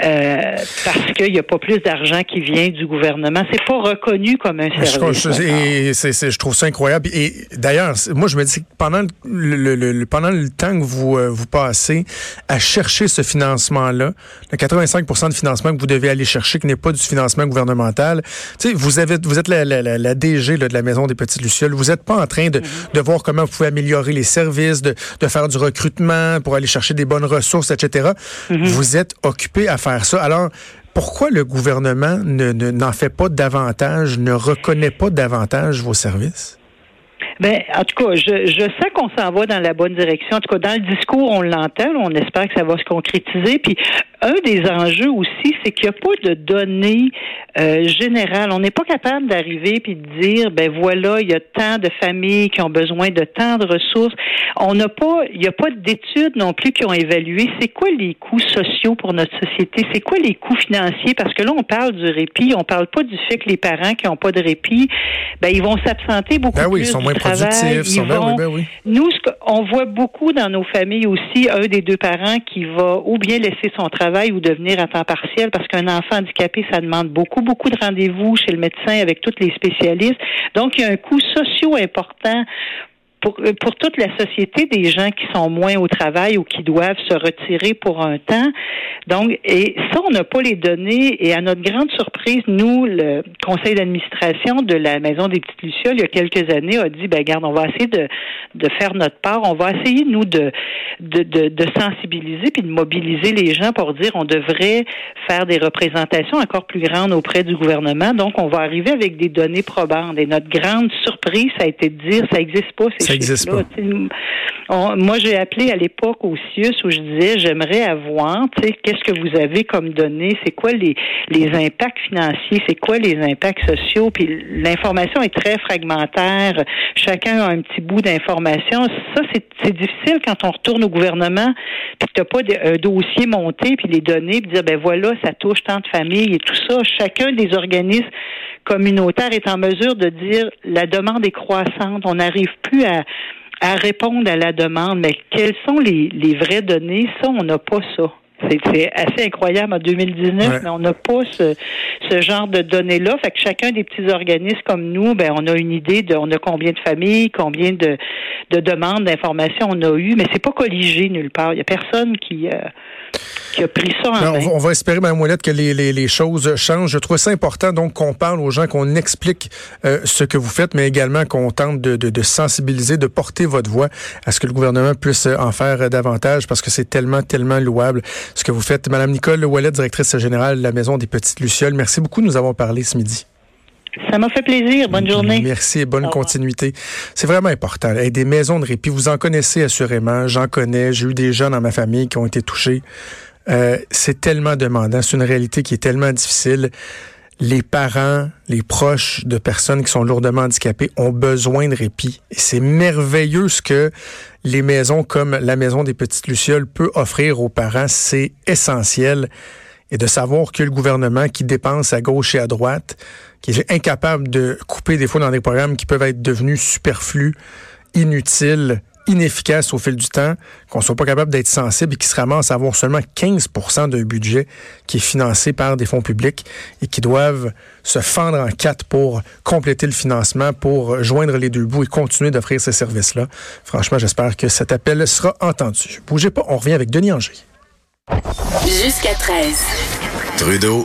euh, 0.03 0.57
parce 0.85 1.13
qu'il 1.17 1.33
n'y 1.33 1.39
a 1.39 1.43
pas 1.43 1.59
plus 1.59 1.79
d'argent 1.79 2.23
qui 2.23 2.41
vient 2.41 2.69
du 2.69 2.87
gouvernement. 2.87 3.43
C'est 3.51 3.65
pas 3.65 3.81
reconnu 3.81 4.37
comme 4.39 4.61
un 4.61 4.71
service. 4.71 5.23
Je, 5.23 6.31
je 6.31 6.39
trouve 6.39 6.55
ça 6.55 6.67
incroyable. 6.67 7.09
Et 7.13 7.33
d'ailleurs, 7.57 7.95
moi, 8.15 8.29
je 8.29 8.37
me 8.37 8.45
dis 8.45 8.61
que 8.61 8.67
pendant 8.79 9.03
le, 9.25 10.05
pendant 10.05 10.31
le 10.31 10.49
temps 10.49 10.79
que 10.79 10.85
vous, 10.85 11.17
euh, 11.17 11.29
vous 11.29 11.47
passez 11.47 12.05
à 12.49 12.59
chercher 12.59 13.09
ce 13.09 13.23
financement-là, 13.23 14.13
le 14.53 14.57
85% 14.57 15.29
de 15.29 15.35
financement 15.35 15.75
que 15.75 15.81
vous 15.81 15.87
devez 15.87 16.09
aller 16.09 16.25
chercher, 16.25 16.59
qui 16.59 16.67
n'est 16.67 16.77
pas 16.77 16.93
du 16.93 17.03
financement 17.03 17.47
gouvernemental, 17.47 18.23
tu 18.59 18.69
sais, 18.71 18.75
vous, 18.75 18.99
avez, 18.99 19.17
vous 19.23 19.39
êtes 19.39 19.49
la, 19.49 19.65
la, 19.65 19.83
la 19.83 20.15
DG 20.15 20.57
de 20.57 20.67
la 20.73 20.83
Maison 20.83 21.07
des 21.07 21.15
Petites 21.15 21.43
Lucioles. 21.43 21.73
Vous 21.73 21.91
n'êtes 21.91 22.03
pas 22.03 22.21
en 22.21 22.27
train 22.27 22.49
de, 22.51 22.61
mm-hmm. 22.61 22.95
de 22.95 23.01
voir 23.01 23.23
comment 23.23 23.44
vous 23.45 23.51
pouvez 23.51 23.69
améliorer 23.69 24.13
les 24.13 24.23
services, 24.23 24.83
de, 24.83 24.95
de 25.21 25.29
faire 25.29 25.49
du 25.49 25.57
recrutement 25.57 26.41
pour 26.43 26.55
aller 26.55 26.67
chercher 26.67 26.95
des 26.95 27.05
bonnes 27.05 27.25
ressources, 27.25 27.71
etc. 27.71 28.11
Mm-hmm. 28.51 28.65
Vous 28.65 28.97
êtes 28.97 29.15
occupé 29.23 29.69
à 29.69 29.79
faire 29.79 30.05
ça. 30.05 30.23
Alors, 30.23 30.51
pourquoi 30.95 31.29
le 31.31 31.45
gouvernement 31.45 32.19
ne, 32.25 32.53
n'en 32.53 32.93
fait 32.93 33.11
pas 33.11 33.29
davantage, 33.29 34.19
ne 34.19 34.33
reconnaît 34.33 34.93
pas 34.93 35.11
davantage 35.11 35.83
vos 35.83 35.95
services? 35.95 36.59
Ben, 37.41 37.63
en 37.75 37.83
tout 37.83 38.05
cas, 38.05 38.15
je, 38.15 38.47
je 38.47 38.61
sais 38.61 38.91
qu'on 38.95 39.09
s'en 39.19 39.33
va 39.33 39.47
dans 39.47 39.59
la 39.59 39.75
bonne 39.75 39.95
direction. 39.95 40.37
En 40.37 40.41
tout 40.41 40.55
cas, 40.55 40.59
dans 40.59 40.75
le 40.75 40.95
discours, 40.95 41.31
on 41.33 41.43
l'entend. 41.43 41.91
On 41.97 42.11
espère 42.11 42.49
que 42.49 42.55
ça 42.57 42.65
va 42.65 42.77
se 42.79 42.85
concrétiser. 42.85 43.59
Puis, 43.59 43.77
un 44.25 44.41
des 44.43 44.63
enjeux 44.71 45.11
aussi, 45.11 45.55
c'est 45.63 45.71
qu'il 45.71 45.85
n'y 45.85 45.91
a 45.91 45.93
pas 45.93 46.31
de 46.31 46.35
données 46.35 47.11
euh, 47.59 47.87
générales. 47.87 48.51
On 48.53 48.59
n'est 48.59 48.71
pas 48.71 48.85
capable 48.85 49.27
d'arriver 49.27 49.81
puis 49.81 49.97
de 49.97 50.21
dire, 50.21 50.51
ben 50.51 50.73
voilà, 50.81 51.21
il 51.21 51.31
y 51.31 51.35
a 51.35 51.41
tant 51.41 51.77
de 51.77 51.91
familles 52.03 52.49
qui 52.49 52.63
ont 52.63 52.71
besoin 52.71 53.11
de 53.11 53.25
tant 53.25 53.59
de 53.59 53.67
ressources. 53.67 54.15
On 54.57 54.75
n'a 54.75 54.89
pas, 54.89 55.25
il 55.33 55.41
n'y 55.41 55.47
a 55.47 55.53
pas 55.53 55.71
d'études 55.71 56.37
non 56.37 56.55
plus 56.55 56.73
qui 56.73 56.87
ont 56.87 56.93
évalué 56.93 57.51
c'est 57.61 57.69
quoi 57.69 57.91
les 57.91 58.15
coûts 58.15 58.39
sociaux 58.39 58.95
pour 58.95 59.13
notre 59.13 59.33
société, 59.41 59.85
c'est 59.93 60.01
quoi 60.01 60.19
les 60.19 60.35
coûts 60.35 60.57
financiers, 60.57 61.15
parce 61.15 61.35
que 61.35 61.43
là, 61.43 61.53
on 61.57 61.63
parle 61.63 61.93
du 61.93 62.07
répit, 62.07 62.55
on 62.57 62.65
parle 62.65 62.87
pas 62.87 63.03
du 63.03 63.17
fait 63.29 63.37
que 63.39 63.49
les 63.49 63.57
parents 63.59 63.95
qui 63.95 64.07
n'ont 64.07 64.17
pas 64.17 64.33
de 64.33 64.43
répit, 64.43 64.89
ben 65.43 65.51
ils 65.53 65.63
vont 65.63 65.77
s'absenter 65.85 66.39
beaucoup 66.39 66.57
ben 66.57 66.67
oui, 66.69 66.81
plus 66.81 66.89
ils 66.89 66.93
sont 66.93 67.03
moins 67.03 67.15
productifs. 67.15 67.83
Sont, 67.83 68.07
ben 68.07 68.21
oui, 68.25 68.33
ben 68.39 68.47
oui. 68.47 68.65
Nous, 68.87 69.09
on 69.47 69.65
voit 69.65 69.85
beaucoup 69.85 70.33
dans 70.33 70.49
nos 70.49 70.65
familles 70.65 71.07
aussi 71.07 71.49
un 71.51 71.67
des 71.67 71.83
deux 71.83 71.97
parents 71.97 72.39
qui 72.39 72.65
va 72.65 73.03
ou 73.05 73.19
bien 73.19 73.39
laisser 73.39 73.71
son 73.77 73.89
travail 73.89 74.14
ou 74.33 74.41
devenir 74.41 74.81
à 74.81 74.87
temps 74.87 75.05
partiel 75.05 75.51
parce 75.51 75.67
qu'un 75.69 75.87
enfant 75.89 76.17
handicapé, 76.19 76.65
ça 76.71 76.81
demande 76.81 77.09
beaucoup, 77.09 77.43
beaucoup 77.43 77.69
de 77.69 77.77
rendez-vous 77.81 78.37
chez 78.37 78.53
le 78.53 78.59
médecin 78.59 79.01
avec 79.01 79.21
tous 79.21 79.35
les 79.41 79.53
spécialistes. 79.53 80.21
Donc, 80.55 80.79
il 80.79 80.83
y 80.83 80.85
a 80.85 80.91
un 80.91 80.97
coût 80.97 81.19
socio 81.21 81.77
important 81.77 82.45
pour, 83.25 83.37
euh, 83.41 83.53
pour 83.61 83.75
toute 83.77 83.97
la 83.97 84.09
société 84.19 84.67
des 84.67 84.85
gens 84.85 85.11
qui 85.11 85.25
sont 85.35 85.49
moins 85.49 85.77
au 85.77 85.89
travail 85.89 86.37
ou 86.37 86.45
qui 86.45 86.63
doivent 86.63 86.99
se 87.09 87.15
retirer 87.15 87.73
pour 87.75 88.05
un 88.05 88.19
temps. 88.19 88.53
Donc, 89.07 89.39
et 89.45 89.75
ça, 89.93 90.01
on 90.07 90.11
n'a 90.11 90.25
pas 90.25 90.43
les 90.43 90.55
données. 90.55 91.17
Et 91.27 91.33
à 91.33 91.41
notre 91.41 91.63
grande 91.63 91.91
surprise, 91.93 92.43
nous, 92.47 92.85
le 92.87 93.23
conseil 93.45 93.75
d'administration 93.75 94.57
de 94.57 94.75
la 94.75 95.01
Maison 95.01 95.29
des 95.29 95.41
Petites 95.41 95.63
Lucioles, 95.63 95.95
il 95.95 96.01
y 96.01 96.05
a 96.05 96.09
quelques 96.09 96.51
années, 96.55 96.79
a 96.79 96.89
dit, 96.89 97.09
ben, 97.09 97.23
garde, 97.23 97.45
on 97.45 97.53
va 97.53 97.67
essayer 97.69 97.87
de, 97.87 98.09
de 98.55 98.69
faire 98.79 98.95
notre 98.95 99.17
part. 99.17 99.41
On 99.45 99.55
va 99.55 99.73
essayer, 99.73 100.05
nous, 100.05 100.25
de, 100.25 100.53
de, 101.01 101.23
de, 101.23 101.67
sensibiliser 101.79 102.51
puis 102.53 102.63
de 102.63 102.69
mobiliser 102.69 103.33
les 103.33 103.55
gens 103.55 103.73
pour 103.73 103.95
dire, 103.95 104.11
on 104.15 104.25
devrait 104.25 104.85
faire 105.29 105.47
des 105.47 105.59
représentations 105.59 106.39
encore 106.39 106.67
plus 106.67 106.81
grandes 106.81 107.13
auprès 107.13 107.43
du 107.43 107.57
gouvernement. 107.57 108.13
Donc, 108.13 108.35
on 108.39 108.49
va 108.49 108.59
arriver 108.59 108.91
avec 108.91 109.17
des 109.17 109.29
données 109.29 109.63
probantes. 109.63 110.19
Et 110.19 110.27
notre 110.27 110.49
grande 110.49 110.91
surprise, 111.03 111.51
ça 111.59 111.65
a 111.65 111.69
été 111.69 111.89
de 111.89 112.11
dire, 112.11 112.25
ça 112.31 112.39
n'existe 112.39 112.73
pas, 112.73 112.87
moi, 114.71 115.19
j'ai 115.19 115.37
appelé 115.37 115.71
à 115.71 115.77
l'époque 115.77 116.25
au 116.25 116.37
CIUS 116.37 116.75
où 116.85 116.91
je 116.91 116.99
disais, 116.99 117.39
j'aimerais 117.39 117.83
avoir, 117.83 118.47
tu 118.57 118.67
sais, 118.67 118.75
qu'est-ce 118.83 119.03
que 119.05 119.19
vous 119.21 119.39
avez 119.39 119.65
comme 119.65 119.91
données? 119.91 120.37
C'est 120.45 120.53
quoi 120.53 120.73
les, 120.73 120.95
les 121.29 121.49
impacts 121.55 121.99
financiers? 122.09 122.63
C'est 122.69 122.79
quoi 122.79 122.99
les 122.99 123.17
impacts 123.17 123.69
sociaux? 123.69 124.11
Puis 124.11 124.27
l'information 124.51 125.23
est 125.23 125.35
très 125.35 125.59
fragmentaire. 125.59 126.55
Chacun 126.95 127.41
a 127.41 127.51
un 127.51 127.61
petit 127.63 127.81
bout 127.81 128.01
d'information. 128.01 128.85
Ça, 129.15 129.23
c'est 129.33 129.73
difficile 129.73 130.21
quand 130.27 130.45
on 130.45 130.51
retourne 130.51 130.85
au 130.85 130.89
gouvernement 130.89 131.55
puis 131.99 132.09
que 132.09 132.21
tu 132.21 132.25
pas 132.25 132.41
un 132.65 132.77
dossier 132.77 133.27
monté 133.27 133.77
puis 133.77 133.89
les 133.89 134.01
données 134.01 134.41
puis 134.41 134.51
dire, 134.53 134.63
ben 134.63 134.79
voilà, 134.83 135.13
ça 135.25 135.33
touche 135.33 135.63
tant 135.65 135.79
de 135.79 135.87
familles 135.93 136.35
et 136.35 136.39
tout 136.39 136.55
ça. 136.69 136.79
Chacun 136.99 137.33
des 137.33 137.55
organismes 137.55 138.09
communautaires 138.65 139.33
est 139.33 139.49
en 139.49 139.59
mesure 139.59 139.95
de 139.95 140.09
dire, 140.09 140.51
la 140.65 140.87
demande 140.87 141.25
est 141.27 141.31
croissante. 141.31 142.03
On 142.05 142.17
n'arrive 142.17 142.51
plus 142.63 142.85
à 142.85 143.05
à 143.61 143.77
répondre 143.77 144.31
à 144.31 144.37
la 144.37 144.53
demande. 144.53 145.01
Mais 145.01 145.17
quelles 145.31 145.55
sont 145.67 145.79
les, 145.79 146.09
les 146.09 146.37
vraies 146.37 146.63
données? 146.63 147.09
Ça, 147.23 147.31
on 147.31 147.43
n'a 147.43 147.59
pas 147.59 147.81
ça. 147.97 148.13
C'est 148.51 148.91
assez 148.93 149.27
incroyable 149.27 149.75
en 149.75 149.79
2019, 149.79 150.63
mais 150.63 150.71
on 150.71 150.79
n'a 150.79 150.93
pas 150.93 151.21
ce, 151.33 151.55
ce, 152.11 152.21
genre 152.21 152.47
de 152.47 152.63
données-là. 152.63 153.17
Fait 153.23 153.31
que 153.31 153.39
chacun 153.39 153.71
des 153.71 153.85
petits 153.85 154.11
organismes 154.11 154.61
comme 154.65 154.93
nous, 154.93 155.15
ben, 155.15 155.33
on 155.37 155.47
a 155.47 155.57
une 155.57 155.73
idée 155.73 156.03
de 156.03 156.15
on 156.17 156.31
a 156.31 156.39
combien 156.39 156.73
de 156.73 156.79
familles, 156.79 157.31
combien 157.31 157.73
de, 157.73 157.97
de 158.51 158.61
demandes 158.61 159.05
d'informations 159.05 159.69
on 159.71 159.83
a 159.83 159.97
eu, 159.97 160.15
mais 160.17 160.25
c'est 160.33 160.43
pas 160.43 160.53
colligé 160.53 161.09
nulle 161.09 161.31
part. 161.31 161.53
Il 161.53 161.59
y 161.59 161.61
a 161.61 161.65
personne 161.65 162.17
qui, 162.19 162.49
euh, 162.49 162.59
qui 163.55 163.63
a 163.63 163.69
pris 163.69 163.95
ça 164.03 164.11
en 164.11 164.35
On, 164.35 164.59
va 164.59 164.71
espérer, 164.73 165.01
Mme 165.01 165.21
Ouellette, 165.21 165.43
que 165.43 165.51
les, 165.51 165.75
les, 165.75 165.93
les, 165.93 166.09
choses 166.09 166.55
changent. 166.57 166.91
Je 166.91 166.99
trouve 166.99 167.17
ça 167.17 167.31
important 167.31 167.73
donc 167.73 167.95
qu'on 167.95 168.15
parle 168.15 168.41
aux 168.41 168.51
gens, 168.51 168.67
qu'on 168.67 168.95
explique 168.97 169.51
euh, 169.85 170.01
ce 170.05 170.25
que 170.25 170.37
vous 170.37 170.49
faites, 170.49 170.75
mais 170.75 170.87
également 170.87 171.25
qu'on 171.25 171.51
tente 171.51 171.81
de, 171.81 171.97
de, 171.97 172.11
de, 172.11 172.23
sensibiliser, 172.23 172.97
de 172.97 173.07
porter 173.07 173.47
votre 173.47 173.71
voix 173.71 173.89
à 174.27 174.33
ce 174.33 174.41
que 174.41 174.47
le 174.47 174.53
gouvernement 174.53 174.95
puisse 174.95 175.27
en 175.27 175.53
faire 175.53 175.89
davantage 175.91 176.47
parce 176.47 176.63
que 176.63 176.71
c'est 176.71 176.89
tellement, 176.89 177.23
tellement 177.23 177.61
louable 177.61 178.03
ce 178.35 178.45
que 178.45 178.53
vous 178.53 178.61
faites. 178.61 178.89
Madame 178.89 179.11
Nicole 179.11 179.45
Ouellette, 179.45 179.75
directrice 179.75 180.17
générale 180.19 180.59
de 180.59 180.63
la 180.63 180.73
Maison 180.73 180.99
des 180.99 181.07
Petites 181.07 181.41
Lucioles, 181.41 181.75
merci 181.75 182.01
beaucoup 182.01 182.21
nous 182.21 182.37
avoir 182.37 182.55
parlé 182.55 182.83
ce 182.83 182.97
midi. 182.97 183.27
Ça 184.11 184.19
m'a 184.19 184.29
fait 184.29 184.43
plaisir. 184.43 184.89
Bonne 184.89 185.09
journée. 185.09 185.41
Merci 185.43 185.81
et 185.81 185.87
bonne 185.87 186.09
continuité. 186.11 186.73
C'est 187.15 187.27
vraiment 187.27 187.49
important. 187.49 187.95
Et 187.95 188.11
des 188.11 188.25
maisons 188.25 188.59
de 188.59 188.67
répit, 188.67 188.91
vous 188.91 189.09
en 189.09 189.19
connaissez 189.19 189.63
assurément. 189.63 190.27
J'en 190.27 190.49
connais. 190.49 190.93
J'ai 190.93 191.07
eu 191.07 191.15
des 191.15 191.33
gens 191.33 191.51
dans 191.51 191.61
ma 191.61 191.71
famille 191.71 192.09
qui 192.09 192.19
ont 192.19 192.27
été 192.27 192.43
touchés. 192.43 192.83
Euh, 193.49 193.79
c'est 193.91 194.21
tellement 194.21 194.57
demandant. 194.57 195.03
C'est 195.03 195.17
une 195.17 195.23
réalité 195.23 195.63
qui 195.63 195.75
est 195.75 195.79
tellement 195.79 196.13
difficile. 196.13 196.71
Les 197.41 197.63
parents, 197.63 198.31
les 198.49 198.63
proches 198.63 199.25
de 199.27 199.39
personnes 199.39 199.83
qui 199.85 199.91
sont 199.91 200.05
lourdement 200.05 200.43
handicapées 200.43 200.91
ont 200.97 201.11
besoin 201.11 201.69
de 201.69 201.75
répit. 201.75 202.21
Et 202.31 202.39
c'est 202.39 202.61
merveilleux 202.61 203.49
ce 203.49 203.61
que 203.61 203.91
les 204.45 204.63
maisons 204.63 205.03
comme 205.03 205.31
la 205.31 205.57
maison 205.57 205.85
des 205.85 205.95
petites 205.95 206.29
lucioles 206.29 206.67
peut 206.67 206.91
offrir 206.95 207.41
aux 207.41 207.49
parents. 207.49 207.89
C'est 207.89 208.33
essentiel. 208.47 209.29
Et 209.91 209.99
de 209.99 210.07
savoir 210.07 210.53
que 210.53 210.63
le 210.63 210.71
gouvernement 210.71 211.29
qui 211.29 211.45
dépense 211.45 211.93
à 211.93 212.01
gauche 212.01 212.35
et 212.35 212.39
à 212.39 212.47
droite, 212.47 212.97
qui 213.41 213.53
est 213.53 213.71
incapable 213.71 214.29
de 214.29 214.59
couper 214.67 214.97
des 214.97 215.07
fois 215.07 215.21
dans 215.21 215.31
des 215.31 215.41
programmes 215.41 215.77
qui 215.77 215.87
peuvent 215.87 216.03
être 216.03 216.23
devenus 216.23 216.61
superflus, 216.61 217.35
inutiles, 217.95 218.83
inefficaces 219.07 219.73
au 219.75 219.79
fil 219.79 219.97
du 219.97 220.09
temps, 220.09 220.35
qu'on 220.71 220.81
soit 220.81 220.97
pas 220.97 221.05
capable 221.05 221.31
d'être 221.31 221.49
sensible 221.49 221.95
et 221.95 221.97
qui 221.97 222.09
se 222.09 222.17
ramasse 222.17 222.51
à 222.51 222.55
avoir 222.55 222.75
seulement 222.75 223.01
15 223.15 223.49
d'un 223.89 224.03
budget 224.03 224.47
qui 224.87 224.97
est 224.97 225.01
financé 225.01 225.53
par 225.53 225.77
des 225.77 225.87
fonds 225.87 226.03
publics 226.03 226.45
et 226.83 226.87
qui 226.87 227.01
doivent 227.01 227.53
se 227.83 228.01
fendre 228.01 228.39
en 228.39 228.49
quatre 228.49 228.85
pour 228.85 229.23
compléter 229.43 229.87
le 229.87 229.93
financement, 229.93 230.53
pour 230.53 231.03
joindre 231.03 231.37
les 231.37 231.51
deux 231.51 231.67
bouts 231.67 231.85
et 231.85 231.87
continuer 231.87 232.31
d'offrir 232.31 232.61
ces 232.61 232.73
services-là. 232.73 233.27
Franchement, 233.65 233.99
j'espère 233.99 234.37
que 234.37 234.49
cet 234.49 234.73
appel 234.73 235.07
sera 235.07 235.35
entendu. 235.41 236.01
Bougez 236.07 236.31
pas, 236.31 236.45
on 236.49 236.57
revient 236.57 236.73
avec 236.73 236.91
Denis 236.91 237.13
Anger. 237.13 237.33
Jusqu'à 238.67 239.15
13. 239.15 239.57
Trudeau 240.37 240.83